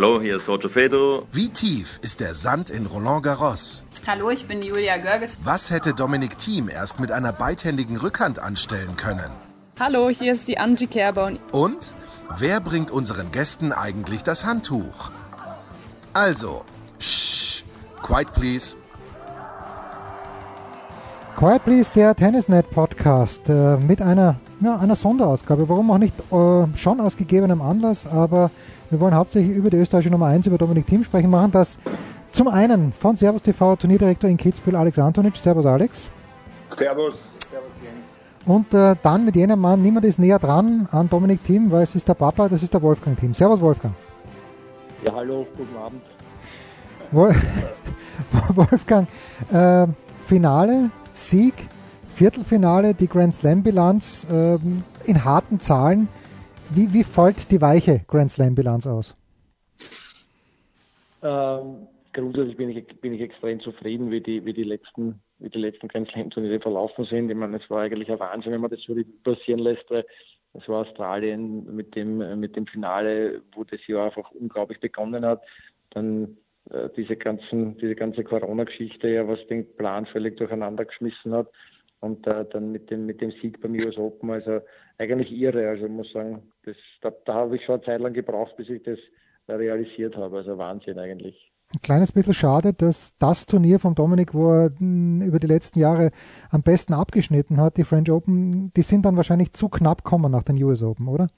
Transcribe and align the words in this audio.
Hallo, 0.00 0.18
hier 0.18 0.36
ist 0.36 0.48
Roger 0.48 0.70
Federer. 0.70 1.24
Wie 1.30 1.50
tief 1.50 2.00
ist 2.00 2.20
der 2.20 2.34
Sand 2.34 2.70
in 2.70 2.86
Roland 2.86 3.22
Garros? 3.22 3.84
Hallo, 4.06 4.30
ich 4.30 4.46
bin 4.46 4.62
Julia 4.62 4.96
Görges. 4.96 5.38
Was 5.44 5.68
hätte 5.68 5.92
Dominik 5.92 6.38
Thiem 6.38 6.70
erst 6.70 7.00
mit 7.00 7.12
einer 7.12 7.34
beidhändigen 7.34 7.98
Rückhand 7.98 8.38
anstellen 8.38 8.96
können? 8.96 9.30
Hallo, 9.78 10.08
hier 10.08 10.32
ist 10.32 10.48
die 10.48 10.56
Angie 10.56 10.86
Kerber. 10.86 11.32
Und 11.52 11.92
wer 12.38 12.60
bringt 12.60 12.90
unseren 12.90 13.30
Gästen 13.30 13.72
eigentlich 13.72 14.22
das 14.22 14.46
Handtuch? 14.46 15.10
Also, 16.14 16.64
shh, 16.98 17.62
quiet 18.02 18.32
please. 18.32 18.76
Quiet 21.36 21.64
Please, 21.64 21.90
der 21.94 22.14
Tennisnet 22.14 22.70
Podcast 22.70 23.48
äh, 23.48 23.78
mit 23.78 24.02
einer, 24.02 24.36
ja, 24.60 24.76
einer 24.76 24.94
Sonderausgabe. 24.94 25.68
Warum 25.70 25.90
auch 25.90 25.96
nicht 25.96 26.14
äh, 26.30 26.66
schon 26.76 27.00
aus 27.00 27.16
gegebenem 27.16 27.62
Anlass, 27.62 28.06
aber 28.06 28.50
wir 28.90 29.00
wollen 29.00 29.14
hauptsächlich 29.14 29.56
über 29.56 29.70
die 29.70 29.76
österreichische 29.76 30.10
Nummer 30.10 30.26
1, 30.26 30.46
über 30.46 30.58
Dominik 30.58 30.86
Thiem 30.86 31.04
sprechen, 31.04 31.30
machen 31.30 31.52
das 31.52 31.78
zum 32.32 32.48
einen 32.48 32.92
von 32.92 33.16
Servus 33.16 33.42
TV 33.42 33.76
Turnierdirektor 33.76 34.28
in 34.28 34.36
Kitzbühel, 34.36 34.76
Alex 34.76 34.98
Antonic. 34.98 35.36
Servus 35.36 35.66
Alex. 35.66 36.08
Servus, 36.68 37.30
Servus 37.50 37.70
Jens. 37.82 38.18
Und 38.46 38.72
äh, 38.72 38.96
dann 39.02 39.24
mit 39.24 39.36
jenem 39.36 39.60
Mann, 39.60 39.82
niemand 39.82 40.06
ist 40.06 40.18
näher 40.18 40.38
dran 40.38 40.88
an 40.90 41.08
Dominik 41.08 41.44
Thiem, 41.44 41.70
weil 41.70 41.82
es 41.82 41.94
ist 41.94 42.08
der 42.08 42.14
Papa, 42.14 42.48
das 42.48 42.62
ist 42.62 42.72
der 42.72 42.82
Wolfgang 42.82 43.18
Thiem. 43.18 43.34
Servus 43.34 43.60
Wolfgang. 43.60 43.94
Ja, 45.04 45.12
hallo, 45.14 45.46
guten 45.56 45.76
Abend. 45.76 46.02
Wol 47.10 47.34
Wolfgang, 48.54 49.08
äh, 49.52 49.86
Finale, 50.26 50.90
Sieg, 51.12 51.54
Viertelfinale, 52.14 52.94
die 52.94 53.08
Grand 53.08 53.34
Slam 53.34 53.62
Bilanz 53.62 54.26
ähm, 54.30 54.84
in 55.04 55.24
harten 55.24 55.60
Zahlen. 55.60 56.08
Wie, 56.72 56.92
wie 56.92 57.02
folgt 57.02 57.50
die 57.50 57.60
weiche 57.60 58.02
Grand 58.06 58.30
Slam 58.30 58.54
Bilanz 58.54 58.86
aus? 58.86 59.16
Ähm, 61.20 61.88
grundsätzlich 62.12 62.56
bin 62.56 62.70
ich, 62.70 62.86
bin 63.00 63.12
ich 63.12 63.20
extrem 63.20 63.58
zufrieden, 63.58 64.12
wie 64.12 64.20
die, 64.20 64.44
wie 64.44 64.52
die 64.52 64.62
letzten, 64.62 65.20
wie 65.40 65.50
die 65.50 65.58
letzten 65.58 65.88
Grand 65.88 66.08
Slam 66.10 66.30
Turniere 66.30 66.60
verlaufen 66.60 67.04
sind. 67.06 67.28
Ich 67.28 67.36
meine, 67.36 67.56
es 67.56 67.68
war 67.68 67.82
eigentlich 67.82 68.08
ein 68.08 68.20
Wahnsinn, 68.20 68.52
wenn 68.52 68.60
man 68.60 68.70
das 68.70 68.80
so 68.86 68.94
passieren 69.24 69.58
lässt. 69.58 69.90
Es 69.90 70.68
war 70.68 70.86
Australien 70.86 71.74
mit 71.74 71.96
dem, 71.96 72.38
mit 72.38 72.54
dem 72.54 72.68
Finale, 72.68 73.42
wo 73.52 73.64
das 73.64 73.84
Jahr 73.88 74.06
einfach 74.06 74.30
unglaublich 74.30 74.78
begonnen 74.78 75.26
hat. 75.26 75.42
Dann 75.90 76.36
äh, 76.70 76.88
diese 76.96 77.16
ganzen, 77.16 77.78
diese 77.78 77.96
ganze 77.96 78.22
Corona-Geschichte, 78.22 79.08
ja, 79.08 79.26
was 79.26 79.44
den 79.48 79.66
Plan 79.76 80.06
völlig 80.06 80.36
durcheinander 80.36 80.84
geschmissen 80.84 81.32
hat. 81.34 81.48
Und 82.00 82.26
äh, 82.26 82.46
dann 82.50 82.72
mit 82.72 82.90
dem, 82.90 83.06
mit 83.06 83.20
dem 83.20 83.30
Sieg 83.42 83.60
beim 83.60 83.74
US 83.74 83.98
Open, 83.98 84.30
also 84.30 84.60
eigentlich 84.98 85.30
irre. 85.32 85.68
Also 85.68 85.84
ich 85.86 85.92
muss 85.92 86.10
sagen, 86.12 86.42
das, 86.64 86.76
da, 87.02 87.12
da 87.24 87.34
habe 87.34 87.56
ich 87.56 87.64
schon 87.64 87.76
eine 87.76 87.84
Zeit 87.84 88.00
lang 88.00 88.14
gebraucht, 88.14 88.56
bis 88.56 88.68
ich 88.70 88.82
das 88.82 88.98
realisiert 89.48 90.16
habe. 90.16 90.38
Also 90.38 90.56
Wahnsinn 90.56 90.98
eigentlich. 90.98 91.50
Ein 91.72 91.82
kleines 91.82 92.10
bisschen 92.10 92.34
schade, 92.34 92.72
dass 92.72 93.16
das 93.18 93.46
Turnier 93.46 93.78
von 93.78 93.94
Dominik, 93.94 94.34
wo 94.34 94.50
er 94.50 94.72
mh, 94.78 95.24
über 95.24 95.38
die 95.38 95.46
letzten 95.46 95.78
Jahre 95.78 96.10
am 96.50 96.62
besten 96.62 96.94
abgeschnitten 96.94 97.60
hat, 97.60 97.76
die 97.76 97.84
French 97.84 98.10
Open, 98.10 98.72
die 98.74 98.82
sind 98.82 99.04
dann 99.04 99.16
wahrscheinlich 99.16 99.52
zu 99.52 99.68
knapp 99.68 100.02
kommen 100.02 100.32
nach 100.32 100.42
den 100.42 100.60
US 100.64 100.82
Open, 100.82 101.06
oder? 101.06 101.28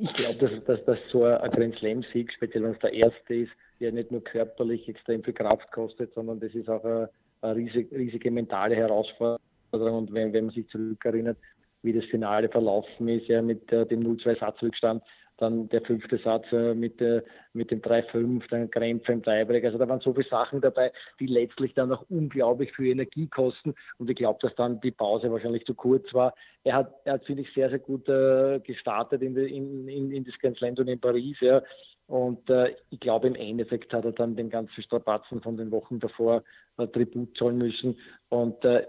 Ich 0.00 0.12
glaube, 0.14 0.38
dass, 0.38 0.64
dass, 0.64 0.84
dass 0.84 0.98
so 1.12 1.24
ein 1.24 1.50
Grand 1.50 1.76
Slam-Sieg, 1.76 2.32
speziell 2.32 2.64
wenn 2.64 2.72
es 2.72 2.80
der 2.80 2.92
erste 2.92 3.34
ist, 3.34 3.52
ja 3.78 3.92
nicht 3.92 4.10
nur 4.10 4.24
körperlich 4.24 4.88
extrem 4.88 5.22
viel 5.22 5.34
Kraft 5.34 5.70
kostet, 5.70 6.12
sondern 6.14 6.40
das 6.40 6.52
ist 6.54 6.68
auch 6.68 6.84
eine 6.84 7.08
riesig, 7.42 7.90
riesige 7.92 8.30
mentale 8.30 8.74
Herausforderung. 8.74 9.40
Und 9.72 10.12
wenn, 10.12 10.32
wenn 10.32 10.46
man 10.46 10.54
sich 10.54 10.68
zurückerinnert, 10.68 11.38
wie 11.82 11.92
das 11.92 12.04
Finale 12.06 12.48
verlaufen 12.48 13.08
ist, 13.08 13.28
ja 13.28 13.42
mit 13.42 13.70
äh, 13.72 13.86
dem 13.86 14.02
0-2-Satzrückstand, 14.02 15.02
dann 15.38 15.68
der 15.68 15.82
fünfte 15.82 16.18
Satz 16.18 16.46
äh, 16.52 16.74
mit, 16.74 17.00
äh, 17.00 17.22
mit 17.52 17.70
dem 17.70 17.80
3-5, 17.82 18.42
dann 18.48 18.70
Krämpfe 18.70 19.12
im 19.12 19.22
Tiebreak. 19.22 19.64
Also 19.64 19.78
da 19.78 19.88
waren 19.88 20.00
so 20.00 20.12
viele 20.12 20.28
Sachen 20.28 20.60
dabei, 20.60 20.92
die 21.20 21.26
letztlich 21.26 21.74
dann 21.74 21.92
auch 21.92 22.04
unglaublich 22.08 22.74
viel 22.74 22.86
Energie 22.86 23.28
kosten. 23.28 23.74
Und 23.98 24.08
ich 24.08 24.16
glaube, 24.16 24.38
dass 24.40 24.54
dann 24.54 24.80
die 24.80 24.90
Pause 24.90 25.30
wahrscheinlich 25.30 25.64
zu 25.66 25.74
kurz 25.74 26.12
war. 26.14 26.34
Er 26.64 26.76
hat, 26.76 26.94
er 27.04 27.14
hat 27.14 27.26
finde 27.26 27.42
ich, 27.42 27.52
sehr, 27.54 27.68
sehr 27.68 27.78
gut 27.78 28.08
äh, 28.08 28.60
gestartet 28.60 29.22
in, 29.22 29.36
in, 29.36 29.88
in, 29.88 30.10
in 30.10 30.24
das 30.24 30.38
Grand 30.38 30.56
Slam 30.56 30.74
in 30.74 31.00
Paris. 31.00 31.36
Ja. 31.40 31.62
Und 32.06 32.48
äh, 32.50 32.74
ich 32.90 33.00
glaube, 33.00 33.26
im 33.26 33.34
Endeffekt 33.34 33.92
hat 33.92 34.04
er 34.04 34.12
dann 34.12 34.36
den 34.36 34.50
ganzen 34.50 34.82
Strapazen 34.82 35.40
von 35.40 35.56
den 35.56 35.70
Wochen 35.70 35.98
davor 35.98 36.44
äh, 36.78 36.86
Tribut 36.86 37.36
zollen 37.36 37.58
müssen. 37.58 37.98
Und 38.28 38.64
äh, 38.64 38.86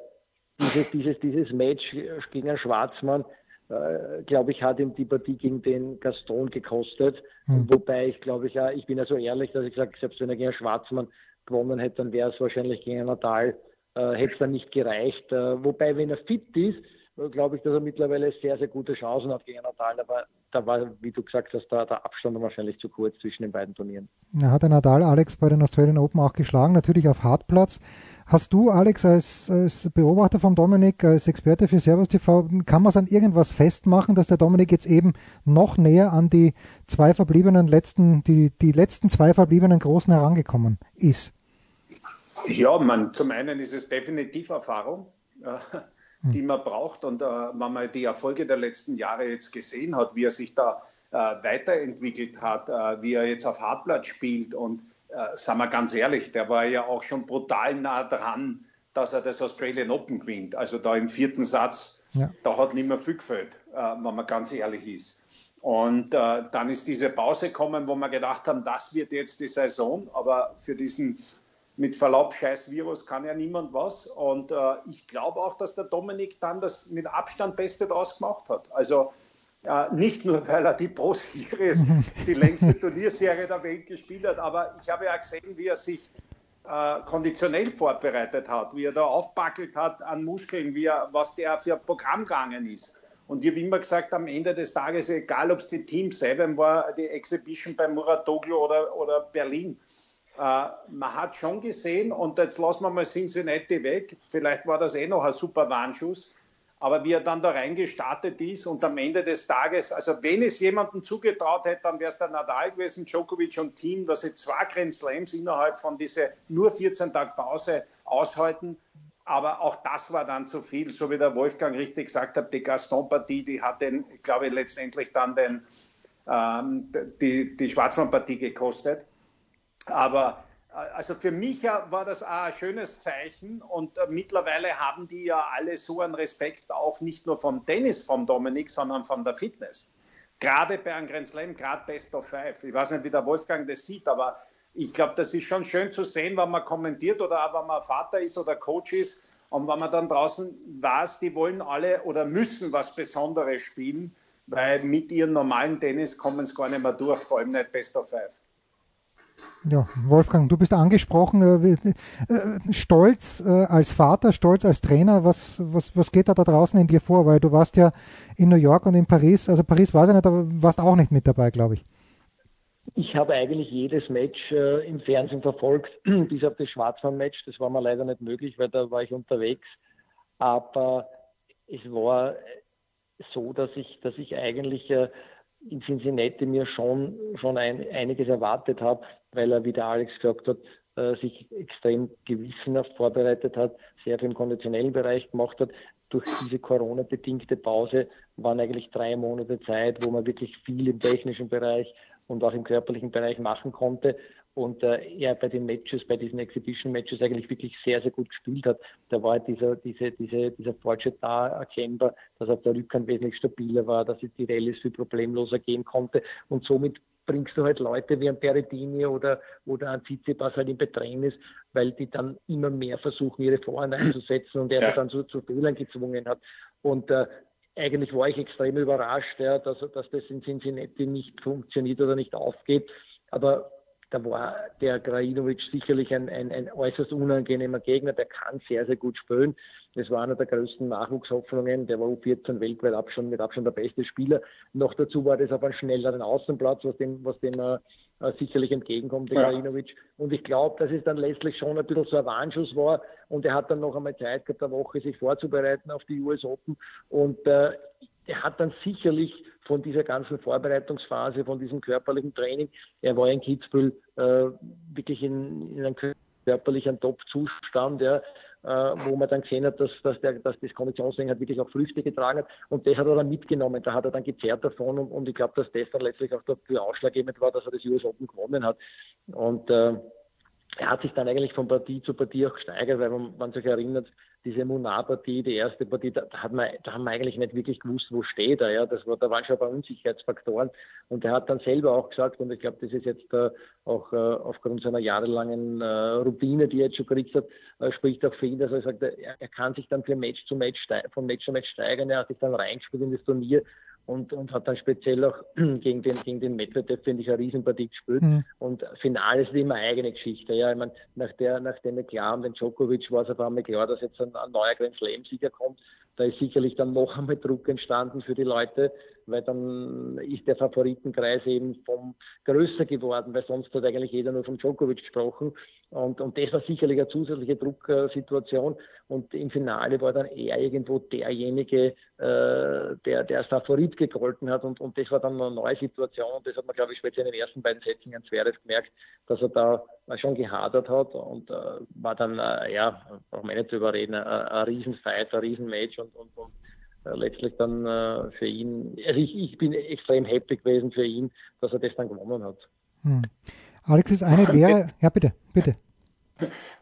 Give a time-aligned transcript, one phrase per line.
[0.60, 1.84] dieses, dieses, dieses Match
[2.32, 3.26] gegen einen Schwarzmann,
[3.70, 7.22] äh, glaube ich, hat ihm die Partie gegen den Gaston gekostet.
[7.48, 7.68] Mhm.
[7.70, 10.30] Wobei ich glaube ich, ja, ich bin ja so ehrlich, dass ich sage, selbst wenn
[10.30, 11.08] er gegen einen Schwarzmann
[11.46, 13.58] gewonnen hätte, dann wäre es wahrscheinlich gegen einen Nadal,
[13.96, 15.32] äh, hätte es dann nicht gereicht.
[15.32, 16.80] Äh, wobei, wenn er fit ist,
[17.32, 20.00] glaube ich, dass er mittlerweile sehr, sehr gute Chancen hat gegen Nadal.
[20.00, 23.52] Aber da war, wie du gesagt hast, da, der Abstand wahrscheinlich zu kurz zwischen den
[23.52, 24.08] beiden Turnieren.
[24.40, 27.80] Er hat der Nadal Alex bei den Australian Open auch geschlagen, natürlich auf Hartplatz.
[28.28, 32.90] Hast du, Alex, als, als Beobachter von Dominik, als Experte für Servus TV, kann man
[32.90, 35.14] es an irgendwas festmachen, dass der Dominik jetzt eben
[35.46, 36.54] noch näher an die
[36.88, 41.34] zwei verbliebenen letzten, die, die letzten zwei verbliebenen Großen herangekommen ist?
[42.48, 45.08] Ja, man, zum einen ist es definitiv Erfahrung.
[46.24, 46.32] Hm.
[46.32, 47.06] die man braucht.
[47.06, 50.56] Und äh, wenn man die Erfolge der letzten Jahre jetzt gesehen hat, wie er sich
[50.56, 55.68] da äh, weiterentwickelt hat, äh, wie er jetzt auf Hartblatt spielt und äh, sagen wir
[55.68, 60.20] ganz ehrlich, der war ja auch schon brutal nah dran, dass er das Australian Open
[60.20, 60.56] gewinnt.
[60.56, 62.32] Also da im vierten Satz, ja.
[62.44, 65.24] da hat nicht mehr viel gefällt, äh, wenn man ganz ehrlich ist.
[65.62, 69.48] Und äh, dann ist diese Pause gekommen, wo wir gedacht haben, das wird jetzt die
[69.48, 71.18] Saison, aber für diesen
[71.78, 74.08] mit Verlaub, scheiß Virus kann ja niemand was.
[74.08, 74.56] Und äh,
[74.90, 78.72] ich glaube auch, dass der Dominik dann das mit Abstand Beste daraus gemacht hat.
[78.74, 79.14] Also
[79.64, 81.86] äh, nicht nur, weil er die Pro Series,
[82.26, 86.12] die längste Turnierserie der Welt gespielt hat, aber ich habe ja gesehen, wie er sich
[86.68, 91.60] äh, konditionell vorbereitet hat, wie er da aufbackelt hat an Muskeln, wie er, was der
[91.60, 92.96] für ein Programm gegangen ist.
[93.28, 96.58] Und ich habe immer gesagt, am Ende des Tages, egal ob es die Team Seven
[96.58, 99.78] war, die Exhibition bei Muratoglu oder, oder Berlin,
[100.38, 105.08] man hat schon gesehen, und jetzt lassen wir mal Cincinnati weg, vielleicht war das eh
[105.08, 106.34] noch ein super Warnschuss,
[106.80, 110.60] aber wie er dann da reingestartet ist und am Ende des Tages, also wenn es
[110.60, 114.66] jemandem zugetraut hätte, dann wäre es der Nadal gewesen, Djokovic und Team, dass sie zwei
[114.66, 118.78] Grand Slams innerhalb von dieser nur 14 Tage Pause aushalten.
[119.26, 122.62] Aber auch das war dann zu viel, so wie der Wolfgang richtig gesagt hat, die
[122.62, 125.66] Gaston-Partie, die hat den, glaube ich, letztendlich dann den,
[126.30, 129.06] ähm, die, die Schwarzmann-Partie gekostet.
[129.88, 130.44] Aber
[130.74, 135.48] also für mich war das auch ein schönes Zeichen und äh, mittlerweile haben die ja
[135.56, 139.92] alle so einen Respekt auch nicht nur vom Tennis vom Dominik, sondern von der Fitness.
[140.40, 142.64] Gerade bei einem Grand Slam, gerade Best of Five.
[142.64, 144.38] Ich weiß nicht, wie der Wolfgang das sieht, aber
[144.76, 147.82] ich glaube, das ist schon schön zu sehen, wenn man kommentiert oder auch wenn man
[147.82, 152.26] Vater ist oder Coach ist und wenn man dann draußen weiß, die wollen alle oder
[152.26, 157.20] müssen was Besonderes spielen, weil mit ihrem normalen Tennis kommen sie gar nicht mehr durch,
[157.20, 158.38] vor allem nicht Best of Five.
[159.70, 161.92] Ja, Wolfgang, du bist angesprochen, äh,
[162.34, 166.80] äh, stolz äh, als Vater, stolz als Trainer, was, was, was geht da da draußen
[166.80, 167.26] in dir vor?
[167.26, 167.92] Weil du warst ja
[168.36, 171.12] in New York und in Paris, also Paris war ich nicht, aber warst auch nicht
[171.12, 171.86] mit dabei, glaube ich.
[172.96, 177.44] Ich habe eigentlich jedes Match äh, im Fernsehen verfolgt, bis auf das Schwarzmann-Match.
[177.46, 179.68] Das war mir leider nicht möglich, weil da war ich unterwegs.
[180.40, 181.10] Aber
[181.68, 182.36] es war
[183.34, 185.10] so, dass ich, dass ich eigentlich äh,
[185.70, 189.02] in Cincinnati mir schon, schon ein, einiges erwartet habe,
[189.34, 190.58] weil er, wie der Alex gesagt hat,
[190.96, 195.70] äh, sich extrem gewissenhaft vorbereitet hat, sehr viel im konditionellen Bereich gemacht hat.
[196.10, 201.50] Durch diese Corona-bedingte Pause waren eigentlich drei Monate Zeit, wo man wirklich viel im technischen
[201.50, 201.94] Bereich
[202.28, 204.16] und auch im körperlichen Bereich machen konnte
[204.58, 208.66] und äh, er bei den Matches, bei diesen Exhibition-Matches eigentlich wirklich sehr, sehr gut gespielt
[208.66, 208.80] hat.
[209.10, 213.86] Da war dieser, diese, diese, dieser Fortschritt da erkennbar, dass er der Rückhand wesentlich stabiler
[213.86, 218.20] war, dass er die Rallyes viel problemloser gehen konnte und somit bringst du halt Leute
[218.20, 221.36] wie ein Peredini oder, oder ein Tsitsipas halt in Bedrängnis,
[221.74, 224.92] weil die dann immer mehr versuchen, ihre Vorhand einzusetzen und er ja.
[224.94, 226.40] dann zu, zu Fehlern gezwungen hat.
[226.82, 227.26] Und äh,
[227.78, 232.34] eigentlich war ich extrem überrascht, ja, dass, dass das in Cincinnati nicht funktioniert oder nicht
[232.34, 232.90] aufgeht.
[233.32, 233.72] Aber
[234.10, 238.96] da war der Krajinovic sicherlich ein, ein, ein, äußerst unangenehmer Gegner, der kann sehr, sehr
[238.96, 239.56] gut spielen.
[239.96, 244.06] Das war einer der größten Nachwuchshoffnungen, der war U14 weltweit Abstand, mit Abstand der beste
[244.06, 244.42] Spieler.
[244.74, 249.32] Noch dazu war das auf einem schnelleren Außenplatz, was dem, was dem äh, sicherlich entgegenkommt,
[249.32, 249.50] der ja.
[249.50, 249.96] Krajinovic.
[250.18, 253.46] Und ich glaube, dass es dann letztlich schon ein bisschen so ein Warnschuss war und
[253.46, 256.78] er hat dann noch einmal Zeit gehabt, eine Woche sich vorzubereiten auf die US Open
[257.10, 257.72] und äh,
[258.28, 259.34] er hat dann sicherlich
[259.68, 262.70] von dieser ganzen Vorbereitungsphase, von diesem körperlichen Training,
[263.02, 264.46] er war in Kitzbühel äh,
[264.94, 265.96] wirklich in, in einem
[266.46, 268.22] körperlichen Top-Zustand, ja,
[268.64, 271.70] äh, wo man dann gesehen hat, dass, dass, der, dass das Konditionstraining halt wirklich auch
[271.70, 272.48] Früchte getragen hat.
[272.70, 273.84] Und das hat er dann mitgenommen.
[273.84, 276.44] Da hat er dann gezerrt davon und, und ich glaube, dass das dann letztlich auch
[276.44, 278.78] dafür ausschlaggebend war, dass er das US Open gewonnen hat.
[279.28, 279.94] Und äh,
[280.78, 283.66] er hat sich dann eigentlich von Partie zu Partie auch gesteigert, weil man, man sich
[283.66, 284.08] erinnert,
[284.48, 288.08] diese Munar-Partie, die erste Partie, da, hat man, da haben wir eigentlich nicht wirklich gewusst,
[288.12, 288.72] wo steht er.
[288.72, 288.86] Ja?
[288.86, 290.70] Das war, da waren schon ein paar Unsicherheitsfaktoren.
[291.10, 293.50] Und er hat dann selber auch gesagt, und ich glaube, das ist jetzt äh,
[293.84, 297.46] auch äh, aufgrund seiner jahrelangen äh, Routine, die er jetzt schon gekriegt hat,
[297.80, 300.46] äh, spricht auch für ihn, dass er sagt, er, er kann sich dann von Match
[300.46, 302.10] zu Match, von Match zu Match steigern.
[302.10, 303.64] Er hat sich dann reingespielt in das Turnier
[304.08, 307.90] und, und hat dann speziell auch gegen den, gegen den Medvedev, finde ich, eine Riesenpartie
[307.90, 308.24] gespielt.
[308.24, 308.44] Mhm.
[308.58, 310.54] Und Finale ist immer eigene Geschichte.
[310.54, 313.86] Ja, ich meine, nach der, nachdem klar um den Djokovic war es auf einmal klar,
[313.86, 315.80] dass jetzt ein, ein neuer Grand Slam-Sieger kommt.
[316.18, 318.92] Da ist sicherlich dann noch einmal Druck entstanden für die Leute,
[319.28, 324.44] weil dann ist der Favoritenkreis eben vom größer geworden, weil sonst hat eigentlich jeder nur
[324.44, 325.54] von Djokovic gesprochen.
[325.90, 328.76] Und, und das war sicherlich eine zusätzliche Drucksituation.
[329.08, 334.64] Und im Finale war dann er irgendwo derjenige, äh, der, der als Favorit gegolten hat.
[334.64, 336.34] Und, und das war dann eine neue Situation.
[336.38, 338.92] Und das hat man, glaube ich, speziell in den ersten beiden Sätzen ganz Zverev gemerkt,
[339.28, 339.84] dass er da
[340.16, 341.54] schon gehadert hat und äh,
[341.96, 346.38] war dann, äh, ja, auch wir nicht zu überreden, ein, ein Riesenfight, ein Riesenmatch und,
[346.38, 346.52] und, und
[347.06, 351.32] äh, letztlich dann äh, für ihn, also ich, ich bin extrem happy gewesen für ihn,
[351.62, 352.58] dass er das dann gewonnen hat.
[353.04, 353.22] Hm.
[353.84, 355.76] Alex ist eine wäre, ja bitte, bitte.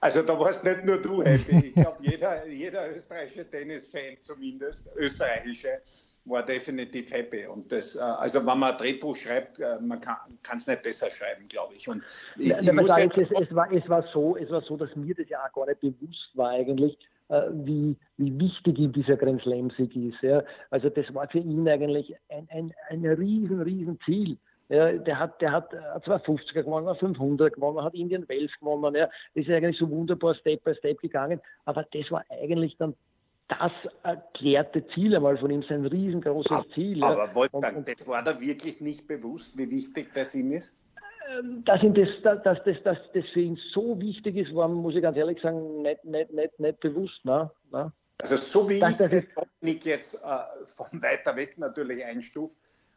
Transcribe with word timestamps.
Also 0.02 0.22
da 0.22 0.38
warst 0.38 0.64
nicht 0.66 0.84
nur 0.86 1.02
du 1.02 1.24
happy. 1.24 1.68
Ich 1.68 1.74
glaube, 1.74 1.98
jeder, 2.02 2.46
jeder 2.48 2.94
österreichische 2.94 3.50
Tennisfan 3.50 4.20
zumindest, 4.20 4.86
österreichische, 4.98 5.82
war 6.26 6.44
definitiv 6.44 7.12
happy. 7.12 7.46
Und 7.46 7.72
das, 7.72 7.96
äh, 7.96 8.00
also 8.00 8.40
wenn 8.46 8.58
man 8.58 8.72
ein 8.72 8.78
Drehbuch 8.78 9.16
schreibt, 9.16 9.60
äh, 9.60 9.80
man 9.80 10.02
kann 10.02 10.18
es 10.58 10.68
nicht 10.68 10.82
besser 10.82 11.10
schreiben, 11.12 11.48
glaube 11.48 11.76
ich. 11.76 11.88
Und 11.88 12.04
ich, 12.38 12.52
ich 12.52 12.72
muss 12.74 12.88
sagen, 12.88 13.12
es, 13.16 13.30
es, 13.30 13.56
war, 13.56 13.72
es, 13.72 13.88
war 13.88 14.04
so, 14.12 14.36
es 14.36 14.50
war 14.50 14.62
so, 14.62 14.76
dass 14.76 14.94
mir 14.96 15.14
das 15.16 15.30
ja 15.30 15.40
auch 15.46 15.54
gar 15.54 15.68
nicht 15.68 15.82
bewusst 15.82 16.32
war 16.34 16.50
eigentlich, 16.50 16.98
wie, 17.30 17.96
wie 18.18 18.40
wichtig 18.40 18.78
ihm 18.78 18.94
dieser 18.94 19.18
Grand 19.18 19.42
Slam-Sieg 19.42 19.96
ist. 19.96 20.22
Ja. 20.22 20.44
Also 20.70 20.90
das 20.90 21.14
war 21.14 21.28
für 21.28 21.40
ihn 21.40 21.68
eigentlich 21.68 22.16
ein, 22.30 22.48
ein, 22.52 22.74
ein 22.90 23.06
riesen, 23.06 23.62
riesen 23.62 24.00
Ziel. 24.06 24.38
Ja, 24.70 24.94
der 24.94 25.20
hat, 25.20 25.40
der 25.42 25.52
hat 25.52 25.72
250er 25.74 26.64
gewonnen, 26.64 26.96
500 26.96 27.54
gewonnen, 27.54 27.84
hat 27.84 27.94
Indian 27.94 28.28
Wales 28.28 28.52
gewonnen. 28.60 28.96
Ja, 28.96 29.06
das 29.36 29.46
ist 29.46 29.50
eigentlich 29.50 29.78
so 29.78 29.90
wunderbar 29.90 30.34
Step 30.36 30.64
by 30.64 30.74
Step 30.74 31.00
gegangen. 31.00 31.40
Aber 31.66 31.86
das 31.92 32.10
war 32.10 32.24
eigentlich 32.30 32.76
dann 32.78 32.96
das 33.48 33.88
erklärte 34.02 34.88
Ziel 34.88 35.16
einmal 35.16 35.38
von 35.38 35.52
ihm, 35.52 35.62
sein 35.64 35.86
riesengroßes 35.86 36.52
aber, 36.52 36.70
Ziel. 36.70 36.98
Ja. 36.98 37.08
Aber 37.08 37.36
Wolfgang, 37.36 37.78
und, 37.78 37.88
und, 37.88 38.00
das 38.00 38.08
war 38.08 38.24
da 38.24 38.40
wirklich 38.42 38.82
nicht 38.82 39.08
bewusst, 39.08 39.56
wie 39.56 39.70
wichtig 39.70 40.12
das 40.16 40.34
ihm 40.34 40.52
ist? 40.52 40.76
Ähm, 41.40 41.64
dass, 41.66 41.82
ihm 41.84 41.94
das, 41.94 42.08
dass, 42.24 42.44
dass, 42.44 42.64
dass 42.84 42.98
das 43.14 43.26
für 43.34 43.42
ihn 43.42 43.60
so 43.74 44.00
wichtig 44.00 44.36
ist, 44.36 44.56
war, 44.56 44.68
muss 44.68 44.96
ich 44.96 45.02
ganz 45.02 45.18
ehrlich 45.18 45.42
sagen, 45.42 45.82
nicht, 45.82 46.04
nicht, 46.06 46.32
nicht, 46.32 46.60
nicht 46.60 46.80
bewusst. 46.80 47.24
Ne? 47.24 47.50
Ne? 47.72 47.92
Also 48.20 48.38
so 48.38 48.70
wie 48.70 48.80
dass, 48.80 49.00
ich 49.00 49.10
den 49.10 49.28
Dominik 49.62 49.86
jetzt 49.86 50.16
äh, 50.16 50.66
von 50.66 51.02
weiter 51.02 51.36
weg 51.36 51.58
natürlich 51.58 52.04
einstufe, 52.06 52.56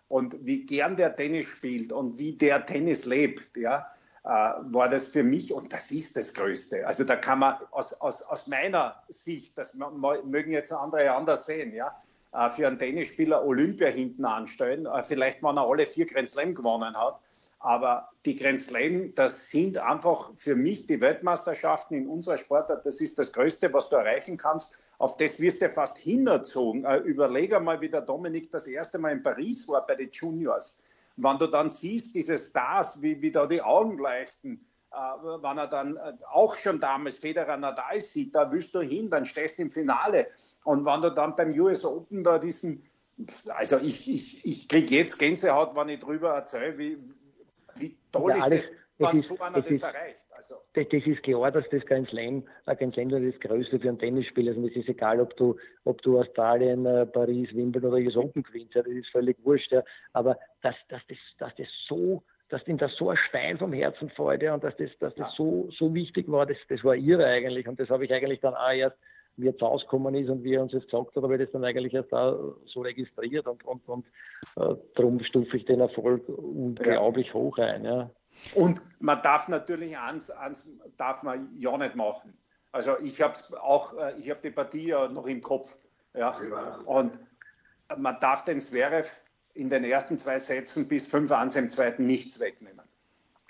und 0.09 0.35
wie 0.41 0.65
gern 0.65 0.97
der 0.97 1.15
Tennis 1.15 1.47
spielt 1.47 1.93
und 1.93 2.19
wie 2.19 2.33
der 2.33 2.65
Tennis 2.65 3.05
lebt, 3.05 3.57
ja, 3.57 3.91
äh, 4.25 4.29
war 4.29 4.89
das 4.89 5.07
für 5.07 5.23
mich, 5.23 5.53
und 5.53 5.73
das 5.73 5.91
ist 5.91 6.17
das 6.17 6.35
Größte. 6.35 6.87
Also 6.87 7.05
da 7.05 7.17
kann 7.17 7.41
man 7.41 7.57
aus, 7.71 7.93
aus, 7.93 8.23
aus 8.23 8.47
meiner 8.47 9.03
Sicht, 9.09 9.57
das 9.59 9.75
mögen 9.75 10.51
jetzt 10.51 10.73
andere 10.73 11.13
anders 11.13 11.47
sehen, 11.47 11.75
ja, 11.75 11.95
für 12.51 12.67
einen 12.67 12.79
Tennisspieler 12.79 13.45
Olympia 13.45 13.89
hinten 13.89 14.25
anstellen. 14.25 14.87
Äh, 14.87 15.03
vielleicht, 15.03 15.43
wenn 15.43 15.57
er 15.57 15.67
alle 15.67 15.87
vier 15.87 16.07
Grand 16.07 16.29
Slam 16.29 16.55
gewonnen 16.55 16.97
hat. 16.97 17.21
Aber 17.59 18.11
die 18.25 18.37
Grand 18.37 18.61
Slam, 18.61 19.15
das 19.15 19.51
sind 19.51 19.79
einfach 19.79 20.31
für 20.37 20.55
mich 20.55 20.87
die 20.87 21.01
Weltmeisterschaften 21.01 21.95
in 21.95 22.09
unserer 22.09 22.39
Sportart. 22.39 22.85
Das 22.85 23.01
ist 23.01 23.19
das 23.19 23.33
Größte, 23.33 23.73
was 23.73 23.89
du 23.89 23.97
erreichen 23.97 24.37
kannst. 24.37 24.77
Auf 24.99 25.17
das 25.17 25.41
wirst 25.41 25.63
du 25.63 25.71
fast 25.71 25.99
hinerzogen. 25.99 26.85
Äh, 26.85 26.99
überlege 26.99 27.59
mal, 27.61 27.81
wie 27.81 27.89
der 27.89 28.03
Dominik 28.03 28.51
das 28.53 28.67
erste 28.67 28.99
Mal 28.99 29.13
in 29.13 29.23
Paris 29.23 29.67
war 29.69 29.87
bei 29.87 29.95
den 29.95 30.11
Juniors. 30.11 30.79
Wenn 31.17 31.39
du 31.39 31.47
dann 31.47 31.71
siehst, 31.71 32.15
diese 32.15 32.39
Stars, 32.39 33.03
wie, 33.03 33.21
wie 33.21 33.33
da 33.33 33.47
die 33.47 33.63
Augen 33.63 33.99
leuchten, 33.99 34.55
äh, 34.55 34.78
wenn 34.91 35.59
er 35.59 35.67
dann 35.67 35.97
äh, 35.97 36.13
auch 36.31 36.57
schon 36.57 36.81
damals 36.81 37.19
Federer 37.19 37.57
Nadal 37.57 38.01
sieht, 38.01 38.35
da 38.35 38.51
willst 38.51 38.75
du 38.75 38.81
hin, 38.81 39.11
dann 39.11 39.27
stehst 39.27 39.59
du 39.59 39.63
im 39.63 39.71
Finale. 39.71 40.29
Und 40.65 40.85
wenn 40.85 41.03
du 41.03 41.11
dann 41.11 41.37
beim 41.37 41.51
US 41.61 41.85
Open 41.85 42.25
da 42.25 42.39
diesen, 42.39 42.83
also 43.49 43.79
ich, 43.79 44.11
ich, 44.11 44.45
ich 44.45 44.69
kriege 44.69 44.95
jetzt 44.95 45.19
Gänsehaut, 45.19 45.77
wenn 45.77 45.89
ich 45.89 46.01
drüber 46.01 46.31
erzähle, 46.31 46.79
wie, 46.79 46.99
wie 47.77 47.97
toll 48.13 48.31
ja, 48.31 48.47
ist 48.47 48.67
das, 48.67 48.69
wenn 48.99 49.19
so 49.21 49.39
einer 49.39 49.61
das, 49.61 49.71
ist, 49.71 49.83
erreicht. 49.83 50.27
Also. 50.31 50.57
Das, 50.75 50.87
das, 50.91 51.07
ist 51.07 51.23
klar, 51.23 51.53
dass 51.53 51.65
das 51.71 51.85
Grand 51.87 52.09
Slam, 52.09 52.43
ein 52.67 52.77
Grand 52.77 52.95
Slam 52.95 53.11
das 53.11 53.41
Größte 53.41 53.79
für 53.79 53.89
einen 53.89 53.99
Tennisspieler 53.99 54.53
ist. 54.53 54.59
Und 54.59 54.69
es 54.69 54.77
ist 54.77 54.89
egal, 54.89 55.21
ob 55.21 55.37
du, 55.37 55.57
ob 55.85 56.03
du 56.03 56.19
Australien, 56.19 56.85
äh, 56.87 57.07
Paris, 57.07 57.55
Wimbledon 57.55 57.93
oder 57.93 58.03
US 58.03 58.17
Open 58.17 58.43
gewinnst. 58.43 58.75
Ja, 58.75 58.83
das 58.83 58.93
ist 58.93 59.11
völlig 59.11 59.37
wurscht. 59.45 59.71
Ja. 59.71 59.85
Aber 60.15 60.39
dass, 60.63 60.75
dass, 60.89 61.03
das, 61.09 61.19
dass 61.39 61.55
das 61.57 61.69
so 61.87 62.23
dass 62.49 62.67
ihm 62.67 62.79
das 62.79 62.95
so 62.97 63.11
ein 63.11 63.17
Stein 63.29 63.59
vom 63.59 63.73
Herzen 63.73 64.11
fällt 64.11 64.43
ja, 64.43 64.55
und 64.55 64.65
dass 64.65 64.77
das, 64.77 64.91
dass 65.01 65.15
das 65.15 65.35
so, 65.35 65.69
so 65.77 65.93
wichtig 65.95 66.29
war, 66.29 66.47
das, 66.47 66.57
das 66.69 66.83
war 66.83 66.95
irre 66.95 67.27
eigentlich. 67.27 67.69
Und 67.69 67.79
das 67.79 67.91
habe 67.91 68.05
ich 68.05 68.13
eigentlich 68.13 68.41
dann 68.41 68.55
auch 68.55 68.73
erst, 68.73 68.97
wie 69.37 69.47
jetzt 69.47 69.63
ausgekommen 69.63 70.15
ist 70.15 70.29
und 70.29 70.43
wie 70.43 70.55
er 70.55 70.63
uns 70.63 70.73
das 70.73 70.85
gesagt 70.85 71.15
hat, 71.15 71.23
habe 71.23 71.35
ich 71.37 71.41
das 71.41 71.53
dann 71.53 71.65
eigentlich 71.65 71.95
erst 71.95 72.13
auch 72.13 72.57
so 72.67 72.81
registriert 72.81 73.47
und, 73.47 73.65
und, 73.65 73.89
und 73.89 74.07
äh, 74.57 74.75
darum 74.97 75.23
stufe 75.23 75.57
ich 75.57 75.65
den 75.65 75.81
Erfolg 75.81 76.29
unglaublich 76.29 77.29
ja. 77.29 77.35
hoch 77.35 77.59
ein. 77.59 77.85
Ja. 77.85 78.11
Und 78.55 78.83
man 79.01 79.23
darf 79.23 79.49
natürlich 79.49 79.97
eins, 79.97 80.31
eins 80.31 80.73
darf 80.97 81.23
man 81.23 81.51
ja 81.57 81.77
nicht 81.77 81.95
machen. 81.95 82.37
Also 82.73 82.99
ich 83.01 83.21
habe 83.21 83.35
auch, 83.63 83.97
äh, 83.97 84.15
ich 84.19 84.31
habe 84.31 84.41
die 84.43 84.51
Partie 84.51 84.89
ja 84.89 85.09
noch 85.09 85.27
im 85.27 85.41
Kopf. 85.41 85.77
Ja. 86.17 86.37
Und 86.85 87.19
man 87.97 88.19
darf 88.21 88.45
den 88.45 88.61
Zverev 88.61 89.23
in 89.55 89.71
den 89.71 89.85
ersten 89.85 90.19
zwei 90.19 90.39
Sätzen 90.39 90.89
bis 90.89 91.09
5-1 91.13 91.59
im 91.59 91.71
zweiten 91.71 92.07
nichts 92.07 92.41
wegnehmen. 92.41 92.87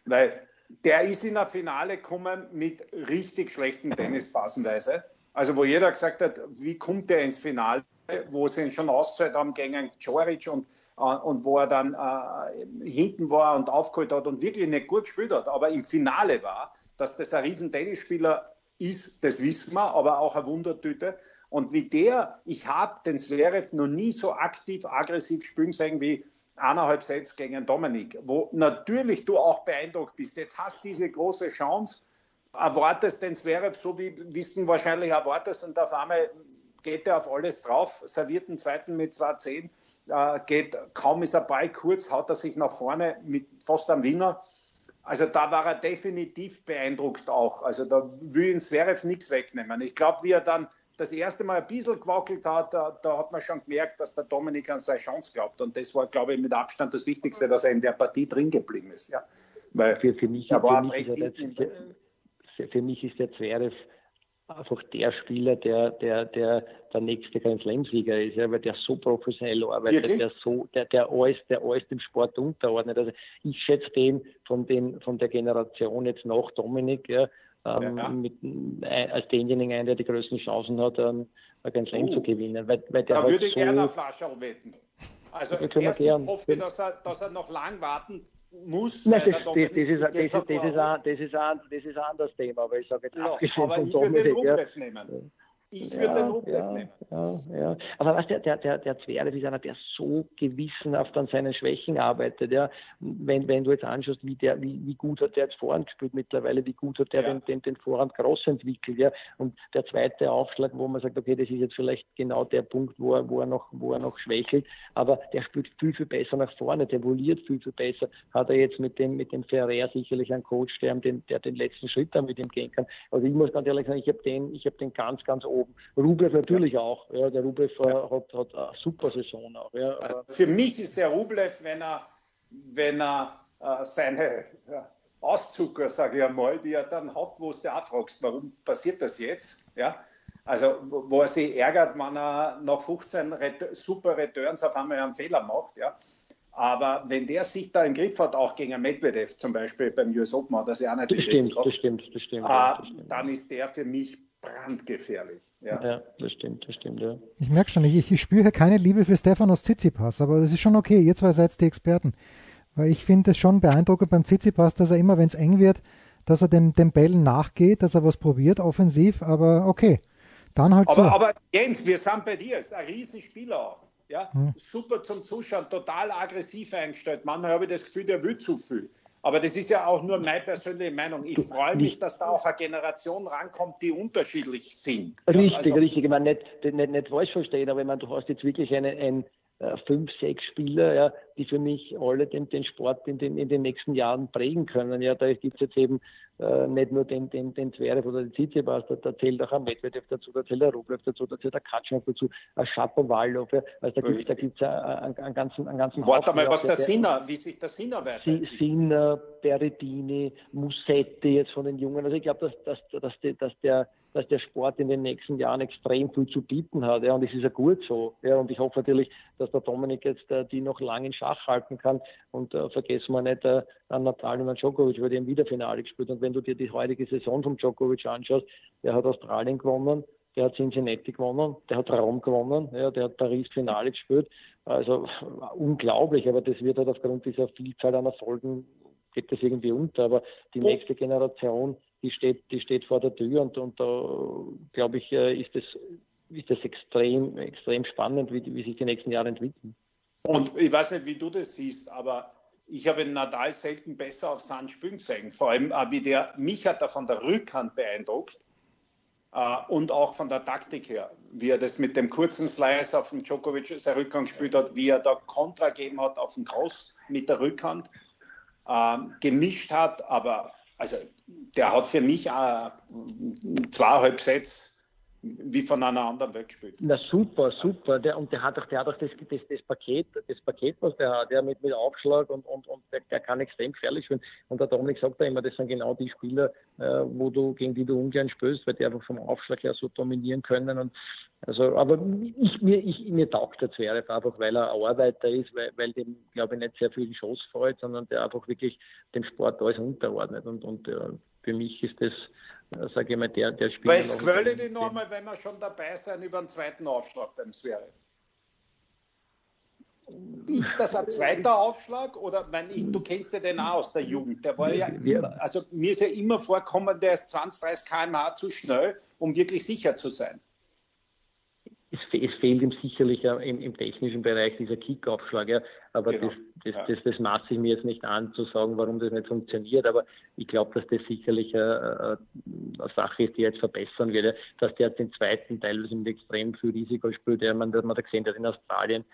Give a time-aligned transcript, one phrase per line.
[0.05, 0.49] Weil
[0.85, 5.05] der ist in ein Finale gekommen mit richtig schlechten Tennis phasenweise.
[5.33, 7.85] Also wo jeder gesagt hat, wie kommt der ins Finale,
[8.31, 10.67] wo sie ihn schon ausgezahlt haben gegen Joric und,
[10.99, 15.05] äh, und wo er dann äh, hinten war und aufgeholt hat und wirklich nicht gut
[15.05, 19.95] gespielt hat, aber im Finale war, dass das ein riesen Tennisspieler ist, das wissen wir,
[19.95, 21.19] aber auch eine Wundertüte.
[21.51, 26.25] Und wie der, ich habe den Zverev noch nie so aktiv, aggressiv spielen sehen wie
[26.57, 30.37] eineinhalb Sätze gegen Dominik, wo natürlich du auch beeindruckt bist.
[30.37, 32.01] Jetzt hast du diese große Chance,
[32.53, 36.31] erwartest den Zverev so, wie Wissen wahrscheinlich erwartest und auf einmal
[36.83, 39.69] geht er auf alles drauf, serviert den zweiten mit 2-10,
[40.09, 44.03] äh, geht, kaum ist er bei kurz, haut er sich nach vorne mit fast am
[44.03, 44.41] Winner.
[45.03, 47.63] Also da war er definitiv beeindruckt auch.
[47.63, 49.81] Also da will ihn Zverev nichts wegnehmen.
[49.81, 53.33] Ich glaube, wie er dann das erste Mal ein bisschen gewackelt hat, da, da, hat
[53.33, 55.61] man schon gemerkt, dass der Dominik an seine Chance glaubt.
[55.61, 58.51] Und das war, glaube ich, mit Abstand das Wichtigste, dass er in der Partie drin
[58.51, 59.09] geblieben ist.
[59.09, 59.25] Ja.
[59.73, 61.19] Weil für, für, mich, er war für, mich ist
[61.59, 61.71] der,
[62.57, 63.75] für, für mich ist der Zverev
[64.49, 68.97] einfach der Spieler, der der, der, der nächste Grand Slam-Sieger ist, ja, weil der so
[68.97, 70.19] professionell arbeitet, Wirklich?
[70.19, 72.97] der so, der, der alles, der alles dem Sport unterordnet.
[72.97, 73.13] Also
[73.45, 77.29] ich schätze den von den von der Generation jetzt nach Dominik, ja,
[77.81, 78.09] ähm, ja.
[78.09, 78.35] mit,
[78.83, 81.27] äh, als denjenigen ein, der die größten Chancen hat, ähm,
[81.63, 82.67] ein Grand Slam uh, zu gewinnen.
[82.67, 84.75] Weil, weil der da würde ich so, gerne eine Flasche wetten.
[85.33, 86.27] Also erstens gern.
[86.27, 88.27] hoffe ich, dass er, dass er noch lang warten
[88.67, 89.05] muss.
[89.05, 91.85] Nein, das, das, ist, das, ist, das, ist, das, ist ein, das, ist ein, das
[91.85, 94.57] ist ein anderes Thema, aber ich sage jetzt ja, aber ich würde den ja.
[94.77, 95.33] nehmen.
[95.71, 96.89] Ich würde ja, den Rublev ja, nehmen.
[97.11, 97.77] Ja, ja.
[97.99, 101.99] Aber was der, der, der, der Zverev ist einer, der so gewissenhaft an seinen Schwächen
[101.99, 102.51] arbeitet.
[102.51, 102.71] Ja.
[103.01, 106.15] Wenn, wenn du jetzt anschaust, wie, der, wie, wie gut hat der jetzt Vorhand gespielt
[106.15, 107.35] mittlerweile, wie gut hat der ja.
[107.35, 108.99] den, den, den Vorhand groß entwickelt.
[108.99, 109.13] Ja.
[109.37, 112.95] Und der zweite Aufschlag, wo man sagt, okay, das ist jetzt vielleicht genau der Punkt,
[112.99, 116.39] wo er, wo er, noch, wo er noch schwächelt, aber der spielt viel, viel besser
[116.39, 118.09] nach vorne, der voliert viel, viel besser.
[118.33, 121.57] Hat er jetzt mit dem, mit dem Ferrer sicherlich einen Coach, der, den, der den
[121.57, 122.87] letzten Schritt da mit ihm gehen kann.
[123.11, 125.58] Also ich muss ganz ehrlich sagen, ich habe den, ich hab den ganz, ganz oben
[125.61, 125.75] oben.
[125.97, 126.81] Rublev natürlich ja.
[126.81, 127.11] auch.
[127.11, 128.11] Ja, der Rublev ja.
[128.11, 129.73] hat, hat eine super Saison auch.
[129.75, 129.99] Ja.
[129.99, 132.07] Also für mich ist der Rublev, wenn er,
[132.51, 137.75] wenn er äh, seine ja, Auszucker, sage ich einmal, die er dann hat, wo du
[137.75, 139.65] auch fragst, warum passiert das jetzt?
[139.75, 139.97] Ja,
[140.45, 145.15] also wo er sich ärgert, wenn er nach 15 Ret super Returns auf einmal einen
[145.15, 145.77] Fehler macht.
[145.77, 145.97] Ja.
[146.53, 150.35] Aber wenn der sich da im Griff hat, auch gegen Medvedev zum Beispiel beim US
[150.35, 153.13] Open, hat er sich auch nicht das stimmt, das stimmt, das stimmt, äh, das stimmt.
[153.13, 155.41] Dann ist der für mich brandgefährlich.
[155.61, 155.83] Ja.
[155.83, 157.19] ja, das stimmt, das stimmt, ja.
[157.41, 160.77] Ich merke schon, ich, ich spüre keine Liebe für Stefanos Tsitsipas, aber das ist schon
[160.77, 162.15] okay, ihr zwei seid die Experten.
[162.77, 165.83] Weil ich finde es schon beeindruckend beim Tsitsipas, dass er immer, wenn es eng wird,
[166.27, 170.01] dass er dem, dem Bällen nachgeht, dass er was probiert, offensiv, aber okay.
[170.55, 171.09] Dann halt aber, so.
[171.09, 173.83] aber Jens, wir sind bei dir, ist ein riesen Spieler auch.
[174.09, 174.33] Ja?
[174.33, 174.55] Hm.
[174.57, 177.25] Super zum Zuschauen, total aggressiv eingestellt.
[177.25, 178.91] Manchmal habe ich das Gefühl, der will zu viel.
[179.29, 181.23] Aber das ist ja auch nur meine persönliche Meinung.
[181.27, 185.17] Ich freue mich, dass da auch eine Generation rankommt, die unterschiedlich sind.
[185.29, 186.03] Richtig, also, richtig.
[186.05, 188.89] Ich meine, nicht, nicht, nicht falsch verstehen, aber ich meine, du hast jetzt wirklich eine,
[188.89, 189.27] ein,
[189.59, 193.49] äh, fünf, sechs Spieler, ja, die für mich alle den, den Sport in den, in
[193.49, 195.01] den nächsten Jahren prägen können.
[195.01, 196.01] Ja, da gibt es jetzt eben
[196.39, 199.65] äh, nicht nur den, den, den Zverev oder den Tsitsipas, da, da zählt auch ein
[199.65, 203.63] Medvedev dazu, da zählt der Rublev dazu, da zählt der Katschnow dazu, ein Shapovalov, ja,
[203.81, 206.77] also da gibt es gibt's einen, einen ganzen, einen ganzen Warte mal, was der, der
[206.77, 208.59] Sinner, wie sich der Sinner weiterentwickelt.
[208.59, 213.89] Sinner, Berrettini, Musetti jetzt von den Jungen, also ich glaube, dass, dass, dass, dass der
[214.15, 217.03] dass der Sport in den nächsten Jahren extrem viel zu bieten hat.
[217.03, 218.15] Ja, und es ist ja gut so.
[218.23, 221.28] Ja, und ich hoffe natürlich, dass der Dominik jetzt äh, die noch lange in Schach
[221.47, 222.01] halten kann.
[222.31, 225.83] Und äh, vergessen wir nicht äh, an Natal und an Djokovic, weil die im Wiederfinale
[225.83, 226.11] gespielt.
[226.11, 228.47] Und wenn du dir die heutige Saison von Djokovic anschaust,
[228.83, 230.05] der hat Australien gewonnen,
[230.37, 234.29] der hat Cincinnati gewonnen, der hat Rom gewonnen, ja, der hat Paris Finale gespielt.
[234.65, 235.09] Also
[235.55, 238.67] unglaublich, aber das wird halt aufgrund dieser Vielzahl an Erfolgen
[239.15, 240.05] geht das irgendwie unter.
[240.05, 240.23] Aber
[240.55, 244.05] die nächste Generation die steht, die steht vor der Tür und, und da
[244.73, 245.65] glaube ich, äh, ist das,
[246.31, 249.75] ist das extrem, extrem spannend, wie, wie sich die nächsten Jahre entwickeln.
[250.29, 252.35] Und ich weiß nicht, wie du das siehst, aber
[252.67, 255.33] ich habe Nadal selten besser auf Sand spielen gesehen.
[255.33, 258.39] Vor allem, äh, wie der, mich hat er von der Rückhand beeindruckt
[259.33, 263.09] äh, und auch von der Taktik her, wie er das mit dem kurzen Slice auf
[263.09, 266.95] den Djokovic seine Rückhand gespielt hat, wie er da Kontra gegeben hat auf den Cross
[267.09, 267.89] mit der Rückhand,
[268.67, 270.99] äh, gemischt hat, aber also
[271.57, 272.73] der hat für mich auch
[273.71, 274.78] zweieinhalb Sätze
[275.39, 276.77] wie von einer anderen Welt gespielt.
[276.81, 277.99] Na super, super.
[277.99, 280.97] Der, und der hat auch, der hat auch das, das, das, Paket, das Paket, was
[280.97, 284.21] der hat, der mit, mit Aufschlag und, und, und der, der kann extrem gefährlich spielen.
[284.49, 286.53] Und der Dominik sagt ja immer, das sind genau die Spieler,
[286.85, 290.43] wo du, gegen die du ungern spielst, weil die einfach vom Aufschlag her so dominieren
[290.43, 290.79] können.
[290.79, 290.93] Und
[291.47, 291.99] also, aber
[292.37, 296.17] ich, mir, ich, mir taugt der Zverev einfach, weil er Arbeiter ist, weil, weil dem,
[296.35, 298.79] glaube ich, nicht sehr viel Schoß fällt, sondern der einfach wirklich
[299.15, 300.47] dem Sport alles unterordnet.
[300.47, 301.11] Und, und äh,
[301.43, 302.13] für mich ist das
[302.77, 303.95] äh, sage ich mal, der, der Spieler.
[303.95, 307.53] Weil jetzt quäle ich nochmal, wenn wir schon dabei sind, über den zweiten Aufschlag beim
[307.53, 307.93] Zverev.
[310.47, 314.03] Ist das ein zweiter Aufschlag oder wenn ich, du kennst ja den auch aus der
[314.03, 314.89] Jugend, der war ja
[315.39, 319.65] also mir ist ja immer vorkommen, der ist 20, 30 km/h zu schnell, um wirklich
[319.67, 320.41] sicher zu sein
[321.91, 325.49] es, es, fehlt ihm sicherlich im, im, technischen Bereich dieser Kickaufschlag.
[325.49, 325.63] Ja.
[325.95, 326.33] Aber genau.
[326.65, 329.27] das, das, das, das, maße ich mir jetzt nicht an, zu sagen, warum das nicht
[329.27, 329.87] funktioniert.
[329.87, 330.05] Aber
[330.37, 334.37] ich glaube, dass das sicherlich eine, eine, Sache ist, die jetzt verbessern wird.
[334.59, 337.41] Dass der jetzt den zweiten teilweise mit extrem viel Risiko spielt.
[337.41, 339.05] Ja, man, man hat gesehen, dass in Australien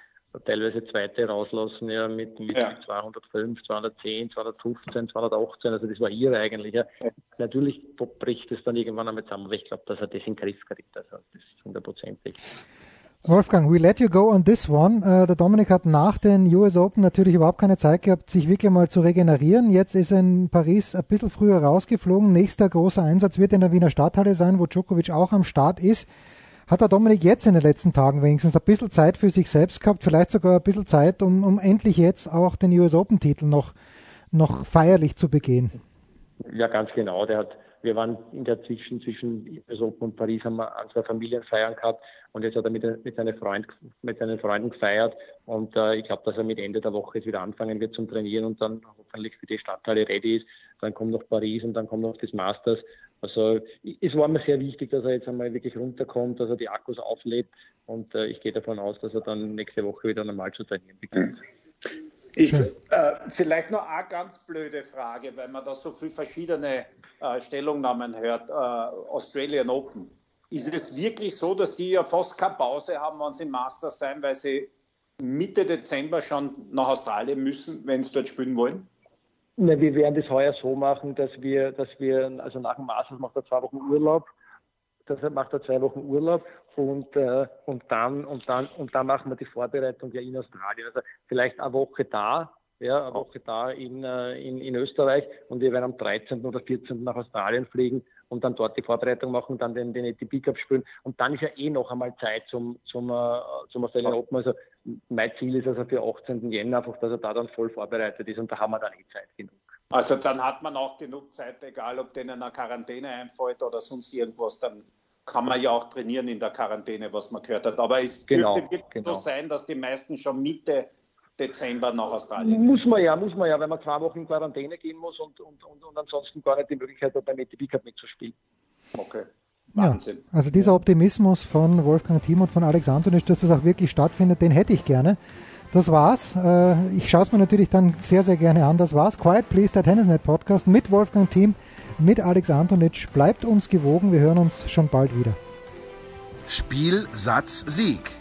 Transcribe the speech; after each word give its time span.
teilweise 0.40 0.84
zweite 0.86 1.26
rauslassen, 1.26 1.90
ja, 1.90 2.08
mit, 2.08 2.38
mit 2.40 2.56
ja. 2.56 2.76
205, 2.84 3.62
210, 3.62 4.30
215, 4.30 5.08
218, 5.08 5.72
also 5.72 5.86
das 5.86 6.00
war 6.00 6.10
hier 6.10 6.32
eigentlich. 6.32 6.74
Ja. 6.74 6.84
Natürlich 7.38 7.80
bricht 7.96 8.50
es 8.52 8.62
dann 8.64 8.76
irgendwann 8.76 9.08
einmal 9.08 9.24
zusammen, 9.24 9.46
aber 9.46 9.54
ich 9.54 9.64
glaube, 9.64 9.84
dass 9.86 10.00
er 10.00 10.06
das 10.06 10.22
in 10.26 10.34
den 10.34 10.36
Griff 10.36 10.60
kriegt, 10.66 10.96
also 10.96 11.16
das 11.32 11.42
ist 11.42 11.64
hundertprozentig. 11.64 12.34
Wolfgang, 13.26 13.72
we 13.72 13.78
let 13.78 14.00
you 14.00 14.10
go 14.10 14.30
on 14.30 14.44
this 14.44 14.68
one. 14.68 14.98
Uh, 14.98 15.24
der 15.24 15.34
Dominik 15.34 15.70
hat 15.70 15.86
nach 15.86 16.18
den 16.18 16.54
US 16.54 16.76
Open 16.76 17.02
natürlich 17.02 17.32
überhaupt 17.32 17.58
keine 17.58 17.78
Zeit 17.78 18.02
gehabt, 18.02 18.28
sich 18.28 18.48
wirklich 18.50 18.70
mal 18.70 18.90
zu 18.90 19.00
regenerieren. 19.00 19.70
Jetzt 19.70 19.94
ist 19.94 20.10
er 20.10 20.18
in 20.18 20.50
Paris 20.50 20.94
ein 20.94 21.04
bisschen 21.04 21.30
früher 21.30 21.56
rausgeflogen. 21.56 22.34
Nächster 22.34 22.68
großer 22.68 23.02
Einsatz 23.02 23.38
wird 23.38 23.54
in 23.54 23.62
der 23.62 23.72
Wiener 23.72 23.88
Stadthalle 23.88 24.34
sein, 24.34 24.58
wo 24.58 24.66
Djokovic 24.66 25.10
auch 25.10 25.32
am 25.32 25.42
Start 25.42 25.80
ist. 25.80 26.06
Hat 26.66 26.80
der 26.80 26.88
Dominik 26.88 27.22
jetzt 27.24 27.46
in 27.46 27.52
den 27.52 27.62
letzten 27.62 27.92
Tagen 27.92 28.22
wenigstens 28.22 28.56
ein 28.56 28.62
bisschen 28.64 28.90
Zeit 28.90 29.18
für 29.18 29.30
sich 29.30 29.50
selbst 29.50 29.80
gehabt, 29.80 30.02
vielleicht 30.02 30.30
sogar 30.30 30.56
ein 30.56 30.62
bisschen 30.62 30.86
Zeit, 30.86 31.20
um, 31.22 31.44
um 31.44 31.58
endlich 31.58 31.98
jetzt 31.98 32.26
auch 32.26 32.56
den 32.56 32.78
US 32.78 32.94
Open 32.94 33.20
Titel 33.20 33.44
noch, 33.44 33.74
noch 34.30 34.64
feierlich 34.64 35.14
zu 35.16 35.28
begehen? 35.28 35.82
Ja, 36.52 36.66
ganz 36.68 36.90
genau. 36.94 37.26
Der 37.26 37.38
hat, 37.38 37.56
wir 37.82 37.94
waren 37.96 38.16
in 38.32 38.44
der 38.44 38.62
Zwischen 38.64 39.00
zwischen 39.02 39.62
US 39.68 39.80
Open 39.80 40.10
und 40.10 40.16
Paris, 40.16 40.42
haben 40.42 40.56
wir 40.56 40.74
ein, 40.76 40.88
zwei 40.90 41.02
Familienfeiern 41.02 41.76
gehabt 41.76 42.02
und 42.32 42.42
jetzt 42.42 42.56
hat 42.56 42.64
er 42.64 42.70
mit, 42.70 42.82
mit, 43.04 43.14
seinen, 43.14 43.36
Freund, 43.36 43.66
mit 44.00 44.18
seinen 44.18 44.38
Freunden 44.38 44.70
gefeiert 44.70 45.14
und 45.44 45.76
äh, 45.76 45.96
ich 45.96 46.04
glaube, 46.04 46.22
dass 46.24 46.36
er 46.36 46.44
mit 46.44 46.58
Ende 46.58 46.80
der 46.80 46.94
Woche 46.94 47.18
jetzt 47.18 47.26
wieder 47.26 47.42
anfangen 47.42 47.78
wird 47.78 47.94
zum 47.94 48.08
Trainieren 48.08 48.46
und 48.46 48.60
dann 48.60 48.80
hoffentlich 48.98 49.36
für 49.36 49.46
die 49.46 49.58
Stadthalle 49.58 50.08
ready 50.08 50.38
ist. 50.38 50.46
Dann 50.80 50.94
kommt 50.94 51.12
noch 51.12 51.28
Paris 51.28 51.62
und 51.62 51.74
dann 51.74 51.86
kommt 51.86 52.02
noch 52.02 52.16
das 52.16 52.32
Masters 52.32 52.78
also 53.24 53.58
es 54.02 54.14
war 54.14 54.28
mir 54.28 54.42
sehr 54.44 54.60
wichtig, 54.60 54.90
dass 54.90 55.02
er 55.04 55.12
jetzt 55.12 55.28
einmal 55.28 55.52
wirklich 55.54 55.76
runterkommt, 55.76 56.40
dass 56.40 56.50
er 56.50 56.56
die 56.56 56.68
Akkus 56.68 56.98
auflädt 56.98 57.48
und 57.86 58.14
äh, 58.14 58.26
ich 58.26 58.40
gehe 58.40 58.52
davon 58.52 58.78
aus, 58.78 59.00
dass 59.00 59.14
er 59.14 59.22
dann 59.22 59.54
nächste 59.54 59.82
Woche 59.82 60.08
wieder 60.08 60.24
normal 60.24 60.52
zu 60.52 60.62
trainieren 60.64 60.98
beginnt. 61.00 61.38
Ich, 62.36 62.52
äh, 62.52 63.12
vielleicht 63.28 63.70
noch 63.70 63.88
eine 63.88 64.06
ganz 64.08 64.38
blöde 64.40 64.82
Frage, 64.82 65.34
weil 65.36 65.48
man 65.48 65.64
da 65.64 65.74
so 65.74 65.92
viele 65.92 66.10
verschiedene 66.10 66.84
äh, 67.20 67.40
Stellungnahmen 67.40 68.14
hört. 68.16 68.50
Äh, 68.50 68.52
Australian 68.52 69.70
Open. 69.70 70.10
Ist 70.50 70.74
es 70.74 70.96
wirklich 70.96 71.36
so, 71.36 71.54
dass 71.54 71.76
die 71.76 71.92
ja 71.92 72.04
fast 72.04 72.36
keine 72.36 72.56
Pause 72.56 72.98
haben, 73.00 73.20
wenn 73.20 73.32
sie 73.32 73.46
Masters 73.46 73.98
sein, 73.98 74.22
weil 74.22 74.34
sie 74.34 74.68
Mitte 75.22 75.64
Dezember 75.64 76.20
schon 76.20 76.54
nach 76.72 76.88
Australien 76.88 77.42
müssen, 77.42 77.86
wenn 77.86 78.02
sie 78.02 78.12
dort 78.12 78.28
spielen 78.28 78.56
wollen? 78.56 78.86
Na, 79.56 79.78
wir 79.78 79.94
werden 79.94 80.20
das 80.20 80.28
heuer 80.30 80.52
so 80.54 80.74
machen, 80.74 81.14
dass 81.14 81.30
wir, 81.40 81.70
dass 81.72 81.88
wir, 81.98 82.26
also 82.42 82.58
nach 82.58 82.74
dem 82.74 82.86
Masters 82.86 83.20
macht 83.20 83.36
er 83.36 83.44
zwei 83.44 83.62
Wochen 83.62 83.76
Urlaub, 83.76 84.26
deshalb 85.08 85.32
macht 85.32 85.52
er 85.52 85.62
zwei 85.62 85.80
Wochen 85.80 86.00
Urlaub 86.00 86.44
und, 86.74 87.14
äh, 87.14 87.46
und 87.66 87.84
dann, 87.88 88.24
und 88.24 88.48
dann, 88.48 88.66
und 88.76 88.92
dann 88.94 89.06
machen 89.06 89.30
wir 89.30 89.36
die 89.36 89.44
Vorbereitung 89.44 90.10
ja 90.12 90.20
in 90.20 90.36
Australien. 90.36 90.88
Also 90.88 91.00
vielleicht 91.26 91.60
eine 91.60 91.72
Woche 91.72 92.04
da, 92.04 92.52
ja, 92.84 93.06
eine 93.06 93.14
Woche 93.14 93.40
da 93.40 93.70
in, 93.70 94.04
äh, 94.04 94.38
in, 94.38 94.58
in 94.58 94.74
Österreich 94.74 95.24
und 95.48 95.60
wir 95.60 95.72
werden 95.72 95.84
am 95.84 95.96
13. 95.96 96.44
oder 96.44 96.60
14. 96.60 97.02
nach 97.02 97.16
Australien 97.16 97.66
fliegen 97.66 98.04
und 98.28 98.44
dann 98.44 98.54
dort 98.54 98.76
die 98.76 98.82
Vorbereitung 98.82 99.32
machen, 99.32 99.58
dann 99.58 99.74
den, 99.74 99.94
den 99.94 100.04
ATP 100.06 100.40
Cup 100.40 100.58
spielen. 100.58 100.84
Und 101.02 101.18
dann 101.20 101.34
ist 101.34 101.42
ja 101.42 101.48
eh 101.56 101.70
noch 101.70 101.90
einmal 101.90 102.14
Zeit 102.20 102.42
zum, 102.48 102.78
zum, 102.84 103.10
äh, 103.10 103.40
zum 103.70 103.84
Australian 103.84 104.14
Open. 104.14 104.36
Also 104.36 104.52
mein 105.08 105.32
Ziel 105.38 105.56
ist 105.56 105.66
also 105.66 105.84
für 105.84 106.02
18. 106.02 106.52
Jänner 106.52 106.78
einfach, 106.78 106.98
dass 106.98 107.10
er 107.10 107.18
da 107.18 107.32
dann 107.32 107.48
voll 107.48 107.70
vorbereitet 107.70 108.28
ist 108.28 108.38
und 108.38 108.52
da 108.52 108.58
haben 108.58 108.72
wir 108.72 108.78
dann 108.78 108.92
eh 108.92 109.06
Zeit 109.12 109.28
genug. 109.36 109.54
Also 109.90 110.16
dann 110.16 110.42
hat 110.42 110.62
man 110.62 110.76
auch 110.76 110.98
genug 110.98 111.32
Zeit, 111.32 111.62
egal 111.62 111.98
ob 111.98 112.12
denen 112.12 112.42
eine 112.42 112.50
Quarantäne 112.50 113.08
einfällt 113.08 113.62
oder 113.62 113.80
sonst 113.80 114.12
irgendwas, 114.12 114.58
dann 114.58 114.84
kann 115.24 115.46
man 115.46 115.60
ja 115.60 115.70
auch 115.70 115.84
trainieren 115.84 116.28
in 116.28 116.38
der 116.38 116.50
Quarantäne, 116.50 117.12
was 117.12 117.30
man 117.30 117.42
gehört 117.42 117.64
hat. 117.64 117.78
Aber 117.78 118.02
es 118.02 118.26
genau, 118.26 118.54
dürfte 118.54 118.70
wirklich 118.70 118.90
genau. 118.90 119.14
so 119.14 119.20
sein, 119.20 119.48
dass 119.48 119.64
die 119.64 119.74
meisten 119.74 120.18
schon 120.18 120.42
Mitte 120.42 120.88
Dezember 121.38 121.92
nach 121.92 122.12
Australien. 122.12 122.64
Muss 122.64 122.84
man 122.84 123.02
ja, 123.02 123.16
muss 123.16 123.34
man 123.34 123.48
ja, 123.48 123.58
wenn 123.58 123.68
man 123.68 123.82
zwei 123.82 124.00
Wochen 124.00 124.20
in 124.20 124.26
Quarantäne 124.26 124.78
gehen 124.78 124.96
muss 124.96 125.18
und, 125.18 125.40
und, 125.40 125.62
und, 125.64 125.82
und 125.82 125.98
ansonsten 125.98 126.42
gar 126.42 126.56
nicht 126.56 126.70
die 126.70 126.76
Möglichkeit 126.76 127.14
hat, 127.14 127.24
beim 127.24 127.38
ETB 127.38 127.68
Cup 127.68 127.84
mitzuspielen. 127.84 128.34
Okay. 128.96 129.24
Wahnsinn. 129.74 130.18
Ja, 130.32 130.38
also 130.38 130.50
dieser 130.50 130.74
Optimismus 130.74 131.42
von 131.42 131.84
Wolfgang 131.84 132.22
Thiem 132.22 132.42
und 132.42 132.50
von 132.50 132.62
Alex 132.62 132.88
Antonisch, 132.88 133.24
dass 133.24 133.40
das 133.40 133.50
auch 133.50 133.64
wirklich 133.64 133.90
stattfindet, 133.90 134.40
den 134.40 134.52
hätte 134.52 134.72
ich 134.72 134.84
gerne. 134.84 135.16
Das 135.72 135.90
war's. 135.90 136.36
Äh, 136.36 136.96
ich 136.96 137.10
schaue 137.10 137.22
es 137.22 137.32
mir 137.32 137.38
natürlich 137.38 137.68
dann 137.68 137.96
sehr, 138.00 138.22
sehr 138.22 138.36
gerne 138.36 138.64
an. 138.64 138.78
Das 138.78 138.94
war's. 138.94 139.18
Quiet 139.18 139.48
Please, 139.48 139.72
der 139.72 139.82
Tennisnet 139.82 140.22
Podcast 140.22 140.68
mit 140.68 140.92
Wolfgang 140.92 141.28
Thiem, 141.28 141.56
mit 141.98 142.20
Alex 142.20 142.48
Antonic. 142.48 143.08
Bleibt 143.12 143.44
uns 143.44 143.68
gewogen. 143.68 144.12
Wir 144.12 144.20
hören 144.20 144.38
uns 144.38 144.70
schon 144.70 144.86
bald 144.86 145.18
wieder. 145.18 145.32
Spiel, 146.46 147.08
Satz, 147.12 147.64
Sieg. 147.66 148.20